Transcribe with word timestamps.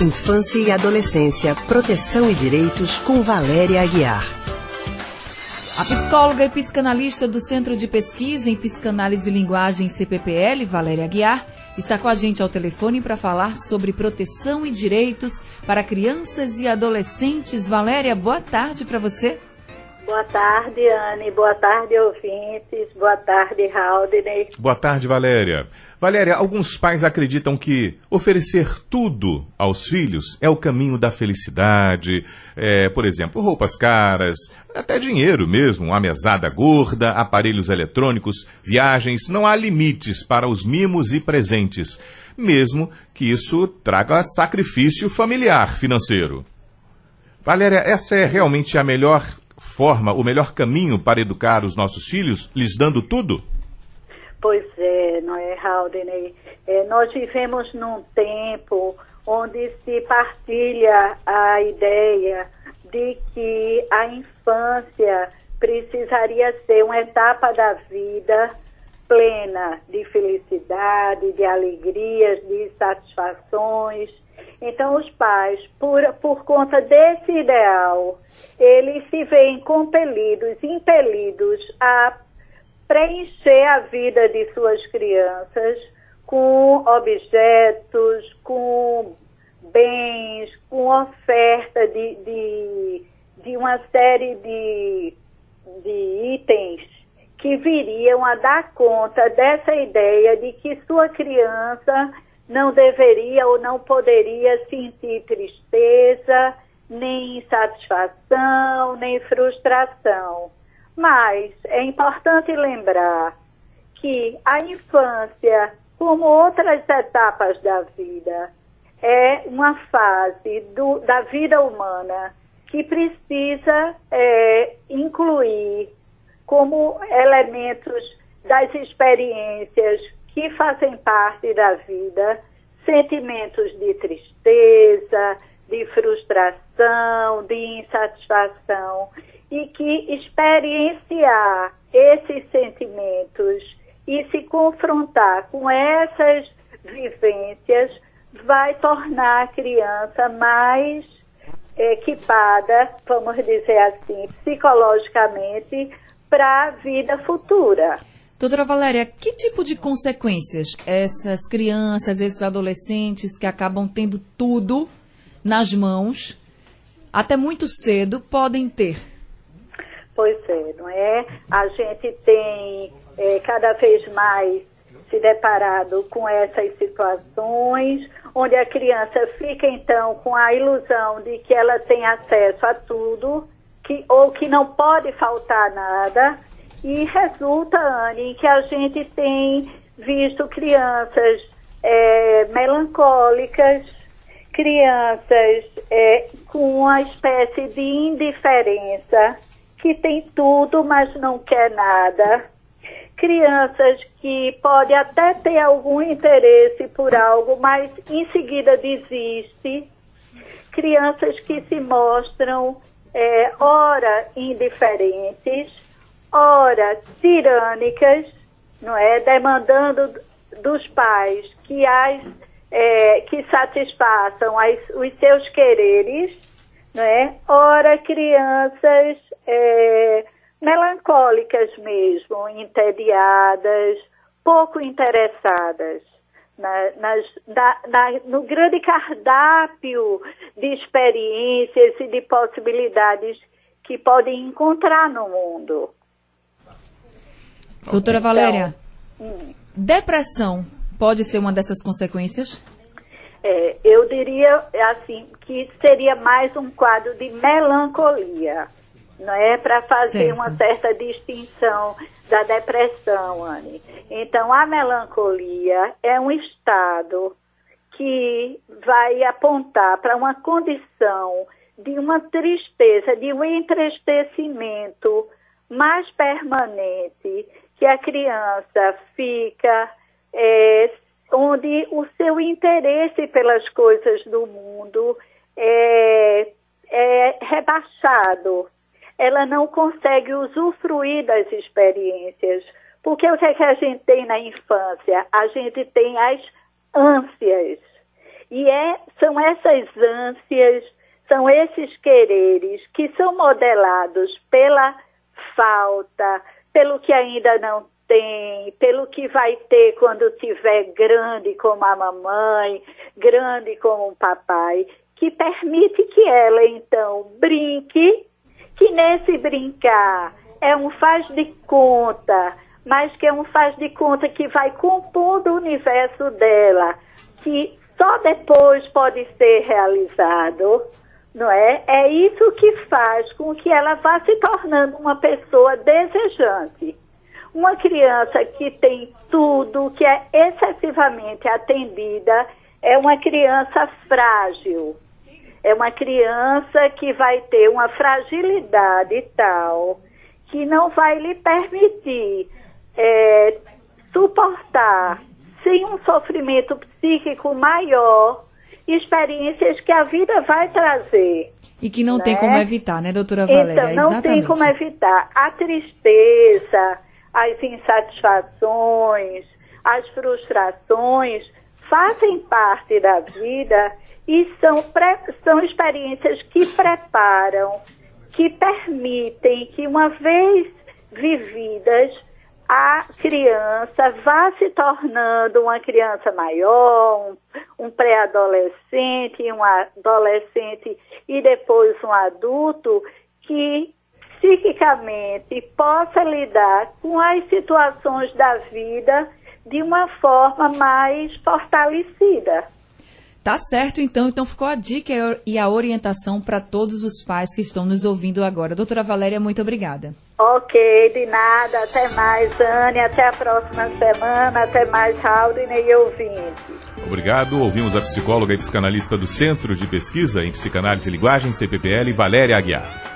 Infância 0.00 0.60
e 0.60 0.70
Adolescência, 0.70 1.56
Proteção 1.66 2.30
e 2.30 2.34
Direitos, 2.34 2.98
com 2.98 3.20
Valéria 3.20 3.82
Aguiar. 3.82 4.24
A 5.76 5.84
psicóloga 5.84 6.44
e 6.44 6.50
psicanalista 6.50 7.26
do 7.26 7.40
Centro 7.40 7.76
de 7.76 7.88
Pesquisa 7.88 8.48
em 8.48 8.54
Psicanálise 8.54 9.28
e 9.28 9.32
Linguagem 9.32 9.88
CPPL, 9.88 10.64
Valéria 10.66 11.04
Aguiar, 11.04 11.44
está 11.76 11.98
com 11.98 12.06
a 12.06 12.14
gente 12.14 12.40
ao 12.40 12.48
telefone 12.48 13.00
para 13.00 13.16
falar 13.16 13.58
sobre 13.58 13.92
proteção 13.92 14.64
e 14.64 14.70
direitos 14.70 15.42
para 15.66 15.82
crianças 15.82 16.60
e 16.60 16.68
adolescentes. 16.68 17.66
Valéria, 17.66 18.14
boa 18.14 18.40
tarde 18.40 18.84
para 18.84 19.00
você. 19.00 19.40
Boa 20.08 20.24
tarde, 20.24 20.80
Anne. 20.88 21.30
Boa 21.32 21.54
tarde, 21.56 21.94
ouvintes. 21.98 22.88
Boa 22.98 23.14
tarde, 23.18 23.70
Haldney. 23.70 24.48
Boa 24.58 24.74
tarde, 24.74 25.06
Valéria. 25.06 25.68
Valéria, 26.00 26.34
alguns 26.34 26.78
pais 26.78 27.04
acreditam 27.04 27.58
que 27.58 27.98
oferecer 28.08 28.80
tudo 28.88 29.46
aos 29.58 29.86
filhos 29.86 30.38
é 30.40 30.48
o 30.48 30.56
caminho 30.56 30.96
da 30.96 31.10
felicidade. 31.10 32.24
É, 32.56 32.88
por 32.88 33.04
exemplo, 33.04 33.42
roupas 33.42 33.76
caras, 33.76 34.38
até 34.74 34.98
dinheiro 34.98 35.46
mesmo, 35.46 35.88
uma 35.88 36.00
mesada 36.00 36.48
gorda, 36.48 37.08
aparelhos 37.08 37.68
eletrônicos, 37.68 38.48
viagens. 38.62 39.28
Não 39.28 39.46
há 39.46 39.54
limites 39.54 40.26
para 40.26 40.48
os 40.48 40.64
mimos 40.64 41.12
e 41.12 41.20
presentes, 41.20 42.00
mesmo 42.34 42.90
que 43.12 43.30
isso 43.30 43.68
traga 43.84 44.22
sacrifício 44.22 45.10
familiar 45.10 45.76
financeiro. 45.76 46.46
Valéria, 47.44 47.82
essa 47.84 48.16
é 48.16 48.24
realmente 48.24 48.78
a 48.78 48.82
melhor 48.82 49.22
forma, 49.78 50.12
o 50.12 50.24
melhor 50.24 50.52
caminho 50.52 50.98
para 50.98 51.20
educar 51.20 51.64
os 51.64 51.76
nossos 51.76 52.08
filhos, 52.08 52.50
lhes 52.52 52.76
dando 52.76 53.00
tudo? 53.00 53.40
Pois 54.42 54.66
é, 54.76 55.20
não 55.20 55.36
é, 55.36 55.56
Haldane? 55.56 56.34
É, 56.66 56.84
nós 56.88 57.12
vivemos 57.12 57.72
num 57.74 58.02
tempo 58.12 58.96
onde 59.24 59.70
se 59.84 60.00
partilha 60.00 61.16
a 61.24 61.62
ideia 61.62 62.48
de 62.90 63.16
que 63.32 63.86
a 63.92 64.06
infância 64.06 65.28
precisaria 65.60 66.52
ser 66.66 66.82
uma 66.82 66.98
etapa 66.98 67.52
da 67.52 67.74
vida 67.88 68.50
plena 69.06 69.78
de 69.88 70.04
felicidade, 70.06 71.32
de 71.34 71.44
alegrias, 71.44 72.40
de 72.48 72.68
satisfações 72.76 74.10
então, 74.60 74.96
os 74.96 75.08
pais, 75.10 75.60
por, 75.78 76.00
por 76.14 76.44
conta 76.44 76.80
desse 76.80 77.30
ideal, 77.30 78.18
eles 78.58 79.08
se 79.08 79.24
veem 79.24 79.60
compelidos, 79.60 80.56
impelidos 80.62 81.60
a 81.80 82.18
preencher 82.88 83.64
a 83.68 83.80
vida 83.80 84.28
de 84.28 84.52
suas 84.54 84.84
crianças 84.88 85.78
com 86.26 86.84
objetos, 86.86 88.32
com 88.42 89.14
bens, 89.72 90.50
com 90.68 90.88
oferta 90.88 91.86
de, 91.88 92.14
de, 92.16 93.02
de 93.44 93.56
uma 93.56 93.78
série 93.90 94.34
de, 94.36 95.14
de 95.82 96.34
itens 96.34 96.98
que 97.38 97.56
viriam 97.56 98.24
a 98.24 98.34
dar 98.34 98.74
conta 98.74 99.28
dessa 99.30 99.74
ideia 99.74 100.36
de 100.36 100.52
que 100.54 100.76
sua 100.86 101.08
criança 101.08 102.12
não 102.48 102.72
deveria 102.72 103.46
ou 103.46 103.58
não 103.58 103.78
poderia 103.78 104.64
sentir 104.66 105.22
tristeza, 105.24 106.54
nem 106.88 107.38
insatisfação, 107.38 108.96
nem 108.96 109.20
frustração. 109.20 110.50
Mas 110.96 111.52
é 111.66 111.82
importante 111.82 112.50
lembrar 112.54 113.36
que 113.96 114.38
a 114.44 114.60
infância, 114.60 115.74
como 115.98 116.24
outras 116.24 116.88
etapas 116.88 117.60
da 117.62 117.82
vida, 117.96 118.50
é 119.02 119.42
uma 119.46 119.74
fase 119.90 120.60
do, 120.74 121.00
da 121.00 121.20
vida 121.22 121.60
humana 121.60 122.34
que 122.70 122.82
precisa 122.82 123.94
é, 124.10 124.76
incluir 124.90 125.88
como 126.46 126.98
elementos 127.10 128.18
das 128.44 128.74
experiências 128.74 130.00
que 130.28 130.50
fazem 130.50 130.96
parte 130.98 131.52
da 131.54 131.74
vida 131.74 132.40
sentimentos 132.84 133.78
de 133.78 133.94
tristeza, 133.94 135.36
de 135.68 135.84
frustração, 135.86 137.44
de 137.46 137.54
insatisfação 137.80 139.10
e 139.50 139.66
que 139.66 140.14
experienciar 140.14 141.74
esses 141.92 142.50
sentimentos 142.50 143.76
e 144.06 144.24
se 144.30 144.42
confrontar 144.44 145.48
com 145.50 145.68
essas 145.70 146.50
vivências 146.84 147.90
vai 148.44 148.74
tornar 148.74 149.44
a 149.44 149.46
criança 149.48 150.28
mais 150.30 151.04
equipada, 151.76 152.90
vamos 153.06 153.36
dizer 153.36 153.78
assim, 153.78 154.26
psicologicamente 154.42 155.90
para 156.28 156.64
a 156.64 156.70
vida 156.70 157.18
futura. 157.18 157.94
Doutora 158.38 158.64
Valéria, 158.64 159.04
que 159.04 159.32
tipo 159.32 159.64
de 159.64 159.74
consequências 159.74 160.68
essas 160.86 161.44
crianças, 161.48 162.20
esses 162.20 162.40
adolescentes 162.40 163.36
que 163.36 163.44
acabam 163.44 163.88
tendo 163.92 164.20
tudo 164.38 164.88
nas 165.42 165.74
mãos, 165.74 166.40
até 167.12 167.36
muito 167.36 167.66
cedo, 167.66 168.20
podem 168.20 168.68
ter? 168.68 169.02
Pois 170.14 170.38
é, 170.48 170.72
não 170.78 170.88
é? 170.88 171.26
A 171.50 171.66
gente 171.66 172.12
tem 172.24 172.92
é, 173.18 173.40
cada 173.40 173.72
vez 173.72 174.06
mais 174.14 174.62
se 175.10 175.18
deparado 175.18 176.04
com 176.04 176.28
essas 176.28 176.78
situações, 176.78 178.08
onde 178.32 178.54
a 178.54 178.64
criança 178.64 179.26
fica 179.36 179.66
então 179.66 180.14
com 180.22 180.36
a 180.36 180.54
ilusão 180.54 181.22
de 181.22 181.38
que 181.38 181.52
ela 181.52 181.80
tem 181.80 182.06
acesso 182.06 182.64
a 182.64 182.74
tudo, 182.74 183.48
que, 183.82 184.04
ou 184.08 184.30
que 184.30 184.46
não 184.46 184.64
pode 184.74 185.10
faltar 185.14 185.74
nada 185.74 186.38
e 186.82 187.04
resulta, 187.04 187.78
Anne, 187.78 188.34
que 188.34 188.46
a 188.46 188.60
gente 188.62 189.04
tem 189.16 189.70
visto 189.96 190.46
crianças 190.48 191.42
é, 191.82 192.44
melancólicas, 192.46 193.84
crianças 194.52 195.64
é, 195.90 196.28
com 196.46 196.80
uma 196.80 197.00
espécie 197.02 197.68
de 197.68 197.80
indiferença, 197.80 199.36
que 199.78 199.94
tem 199.94 200.22
tudo, 200.34 200.84
mas 200.84 201.12
não 201.16 201.38
quer 201.38 201.70
nada. 201.70 202.44
Crianças 203.16 204.00
que 204.20 204.56
podem 204.62 204.96
até 204.96 205.34
ter 205.34 205.58
algum 205.58 206.00
interesse 206.00 206.86
por 206.88 207.14
algo, 207.14 207.58
mas 207.60 207.90
em 208.08 208.26
seguida 208.30 208.76
desiste. 208.76 209.88
Crianças 210.72 211.38
que 211.40 211.60
se 211.62 211.80
mostram, 211.80 212.76
é, 213.12 213.52
ora, 213.58 214.28
indiferentes 214.36 215.87
ora 216.32 217.00
tirânicas, 217.20 218.26
não 218.80 218.96
é, 218.96 219.20
demandando 219.20 220.20
dos 220.62 220.86
pais 220.88 221.46
que 221.64 221.84
as 221.84 222.22
é, 222.70 223.20
que 223.22 223.42
satisfaçam 223.44 224.58
as, 224.58 224.78
os 224.90 225.12
seus 225.18 225.48
quereres, 225.50 226.36
não 226.94 227.02
é? 227.02 227.34
Ora 227.48 227.98
crianças 227.98 229.16
é, 229.46 230.24
melancólicas 230.60 231.76
mesmo, 231.78 232.48
entediadas, 232.50 233.98
pouco 234.44 234.80
interessadas. 234.80 236.02
Na, 236.58 236.90
nas, 236.96 237.24
na, 237.46 238.20
no 238.24 238.42
grande 238.42 238.80
cardápio 238.80 240.20
de 240.56 240.74
experiências 240.74 241.94
e 242.00 242.08
de 242.08 242.20
possibilidades 242.22 243.38
que 243.84 243.96
podem 243.96 244.40
encontrar 244.40 245.08
no 245.08 245.28
mundo. 245.28 245.90
Doutora 247.84 248.20
Valéria, 248.20 248.74
então, 249.18 249.54
depressão 249.74 250.66
pode 250.98 251.24
ser 251.24 251.38
uma 251.38 251.52
dessas 251.52 251.82
consequências? 251.82 252.64
É, 253.42 253.76
eu 253.84 254.08
diria 254.08 254.64
assim 254.90 255.26
que 255.42 255.70
seria 255.80 256.16
mais 256.16 256.54
um 256.56 256.70
quadro 256.70 257.14
de 257.14 257.30
melancolia, 257.30 258.66
não 259.18 259.32
é 259.32 259.56
para 259.56 259.82
fazer 259.82 260.26
certo. 260.26 260.34
uma 260.34 260.50
certa 260.50 260.94
distinção 260.94 261.96
da 262.28 262.42
depressão, 262.42 263.44
Anne. 263.44 263.82
Então 264.10 264.52
a 264.52 264.66
melancolia 264.66 265.94
é 266.02 266.20
um 266.20 266.30
estado 266.30 267.36
que 267.96 268.60
vai 268.84 269.22
apontar 269.24 269.98
para 269.98 270.16
uma 270.16 270.34
condição 270.34 271.46
de 271.78 271.98
uma 271.98 272.20
tristeza, 272.20 273.16
de 273.16 273.32
um 273.32 273.44
entristecimento 273.44 275.28
mais 275.68 276.08
permanente 276.12 277.46
que 277.78 277.86
a 277.86 277.96
criança 277.98 278.98
fica 279.14 279.90
é, 280.34 280.90
onde 281.32 281.86
o 281.90 282.06
seu 282.16 282.40
interesse 282.40 283.26
pelas 283.28 283.68
coisas 283.70 284.24
do 284.24 284.46
mundo 284.46 285.16
é, 285.56 286.48
é 286.90 287.38
rebaixado. 287.40 288.68
Ela 289.18 289.46
não 289.46 289.66
consegue 289.66 290.32
usufruir 290.32 291.24
das 291.24 291.50
experiências. 291.52 292.64
Porque 293.02 293.30
o 293.30 293.38
que, 293.38 293.44
é 293.44 293.54
que 293.54 293.62
a 293.62 293.74
gente 293.74 294.04
tem 294.04 294.26
na 294.26 294.38
infância? 294.38 295.26
A 295.32 295.46
gente 295.48 295.84
tem 295.86 296.18
as 296.18 296.40
ânsias. 296.94 297.78
E 298.50 298.68
é, 298.68 298.98
são 299.20 299.38
essas 299.38 299.88
ânsias, 299.96 300.84
são 301.28 301.48
esses 301.48 301.96
quereres 301.98 302.84
que 302.94 303.08
são 303.16 303.36
modelados 303.36 304.36
pela 304.50 304.94
falta, 305.54 306.42
pelo 306.78 307.00
que 307.00 307.12
ainda 307.12 307.58
não 307.58 307.86
tem, 308.06 308.72
pelo 308.78 309.08
que 309.08 309.26
vai 309.26 309.56
ter 309.68 309.96
quando 309.98 310.30
tiver 310.38 310.84
grande 310.94 311.52
como 311.54 311.84
a 311.84 311.96
mamãe, 311.96 312.80
grande 313.16 313.74
como 313.78 314.10
o 314.10 314.14
papai, 314.14 314.86
que 315.16 315.28
permite 315.28 316.04
que 316.04 316.22
ela 316.28 316.64
então 316.66 317.32
brinque, 317.40 318.24
que 318.76 318.92
nesse 318.92 319.38
brincar 319.38 320.32
é 320.60 320.76
um 320.76 320.88
faz 320.90 321.26
de 321.34 321.46
conta, 321.66 322.56
mas 322.86 323.10
que 323.16 323.26
é 323.26 323.32
um 323.32 323.42
faz 323.46 323.74
de 323.78 323.88
conta 323.88 324.28
que 324.28 324.46
vai 324.46 324.70
compondo 324.76 325.50
o 325.50 325.56
universo 325.56 326.30
dela, 326.30 326.94
que 327.42 327.76
só 327.96 328.18
depois 328.18 328.86
pode 328.92 329.26
ser 329.36 329.64
realizado, 329.66 330.84
não 331.34 331.50
é? 331.50 331.82
É 331.86 332.08
isso 332.08 332.52
que 332.52 332.72
faz 332.86 333.32
com 333.34 333.54
que 333.54 333.70
ela 333.70 333.94
vá 333.94 334.20
se 334.20 334.34
tornando 334.36 334.96
uma 334.96 335.16
pessoa 335.16 335.76
desejante. 335.76 336.96
Uma 337.54 337.76
criança 337.76 338.44
que 338.44 338.70
tem 338.72 339.12
tudo, 339.30 339.90
que 339.92 340.04
é 340.04 340.22
excessivamente 340.32 341.48
atendida, 341.48 342.46
é 342.82 342.96
uma 342.98 343.16
criança 343.18 343.88
frágil. 344.06 344.96
É 345.64 345.74
uma 345.74 345.90
criança 345.90 346.88
que 346.90 347.12
vai 347.14 347.40
ter 347.42 347.68
uma 347.68 347.88
fragilidade 347.88 349.22
tal 349.36 350.00
que 350.50 350.64
não 350.64 350.88
vai 350.90 351.18
lhe 351.18 351.34
permitir 351.34 352.48
é, 352.96 353.58
suportar, 354.12 355.22
sem 355.62 355.84
um 355.84 355.98
sofrimento 356.04 356.76
psíquico 356.76 357.54
maior, 357.54 358.44
experiências 358.96 359.80
que 359.80 359.92
a 359.92 360.04
vida 360.04 360.40
vai 360.42 360.68
trazer. 360.70 361.52
E 361.80 361.90
que 361.90 362.02
não 362.02 362.18
né? 362.18 362.24
tem 362.24 362.36
como 362.36 362.56
evitar, 362.56 363.00
né, 363.02 363.12
doutora 363.12 363.46
Valéria? 363.46 363.72
Então, 363.72 363.84
não 363.94 364.10
Exatamente. 364.10 364.22
tem 364.22 364.44
como 364.44 364.64
evitar. 364.64 365.30
A 365.34 365.50
tristeza, 365.52 366.98
as 367.32 367.62
insatisfações, 367.62 369.44
as 369.84 370.08
frustrações 370.08 371.44
fazem 371.88 372.40
parte 372.40 372.98
da 373.00 373.20
vida 373.20 373.92
e 374.26 374.46
são, 374.60 374.84
são 375.44 375.64
experiências 375.64 376.42
que 376.44 376.66
preparam, 376.66 377.80
que 378.32 378.50
permitem 378.50 379.66
que, 379.74 379.86
uma 379.86 380.08
vez 380.10 380.68
vividas, 381.12 382.27
a 382.68 383.04
criança 383.16 384.10
vá 384.22 384.52
se 384.58 384.68
tornando 384.70 385.62
uma 385.62 385.80
criança 385.80 386.30
maior, 386.32 387.32
um, 387.78 387.86
um 387.86 387.90
pré-adolescente, 387.90 389.50
um 389.50 389.64
adolescente 389.64 390.98
e 391.26 391.40
depois 391.40 391.96
um 392.04 392.12
adulto 392.12 393.02
que 393.42 393.94
psiquicamente 394.38 395.62
possa 395.76 396.22
lidar 396.22 396.92
com 397.00 397.18
as 397.18 397.48
situações 397.48 398.32
da 398.34 398.58
vida 398.70 399.28
de 399.66 399.82
uma 399.82 400.06
forma 400.20 400.68
mais 400.70 401.34
fortalecida. 401.36 402.77
Tá 403.48 403.56
certo, 403.56 404.02
então. 404.02 404.28
Então 404.28 404.44
ficou 404.44 404.68
a 404.68 404.74
dica 404.74 405.40
e 405.46 405.56
a 405.56 405.70
orientação 405.70 406.38
para 406.38 406.60
todos 406.60 407.02
os 407.02 407.24
pais 407.24 407.54
que 407.54 407.62
estão 407.62 407.86
nos 407.86 408.04
ouvindo 408.04 408.44
agora. 408.44 408.74
Doutora 408.74 409.02
Valéria, 409.02 409.40
muito 409.40 409.62
obrigada. 409.62 410.14
Ok, 410.38 410.78
de 411.14 411.24
nada. 411.24 411.82
Até 411.84 412.10
mais, 412.10 412.52
Anne. 412.60 413.00
Até 413.00 413.26
a 413.26 413.30
próxima 413.30 413.88
semana. 413.96 414.64
Até 414.64 414.84
mais, 414.84 415.16
Haldane 415.24 415.80
e 415.80 415.94
ouvinte. 415.94 416.62
Obrigado. 417.06 417.62
Ouvimos 417.62 417.96
a 417.96 418.02
psicóloga 418.02 418.52
e 418.52 418.58
psicanalista 418.58 419.16
do 419.16 419.26
Centro 419.26 419.74
de 419.74 419.86
Pesquisa 419.86 420.44
em 420.44 420.52
Psicanálise 420.52 421.08
e 421.08 421.12
Linguagem, 421.12 421.50
CPPL, 421.50 422.12
Valéria 422.12 422.54
Aguiar. 422.54 423.07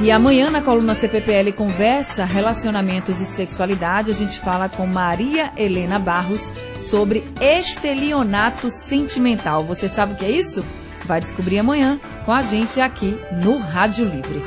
E 0.00 0.12
amanhã 0.12 0.48
na 0.48 0.62
coluna 0.62 0.94
CPPL 0.94 1.52
Conversa, 1.52 2.24
Relacionamentos 2.24 3.20
e 3.20 3.26
Sexualidade, 3.26 4.12
a 4.12 4.14
gente 4.14 4.38
fala 4.38 4.68
com 4.68 4.86
Maria 4.86 5.52
Helena 5.56 5.98
Barros 5.98 6.52
sobre 6.76 7.24
estelionato 7.40 8.70
sentimental. 8.70 9.64
Você 9.64 9.88
sabe 9.88 10.12
o 10.12 10.16
que 10.16 10.24
é 10.24 10.30
isso? 10.30 10.64
Vai 11.04 11.20
descobrir 11.20 11.58
amanhã 11.58 12.00
com 12.24 12.30
a 12.32 12.42
gente 12.42 12.80
aqui 12.80 13.18
no 13.42 13.58
Rádio 13.58 14.04
Livre. 14.04 14.40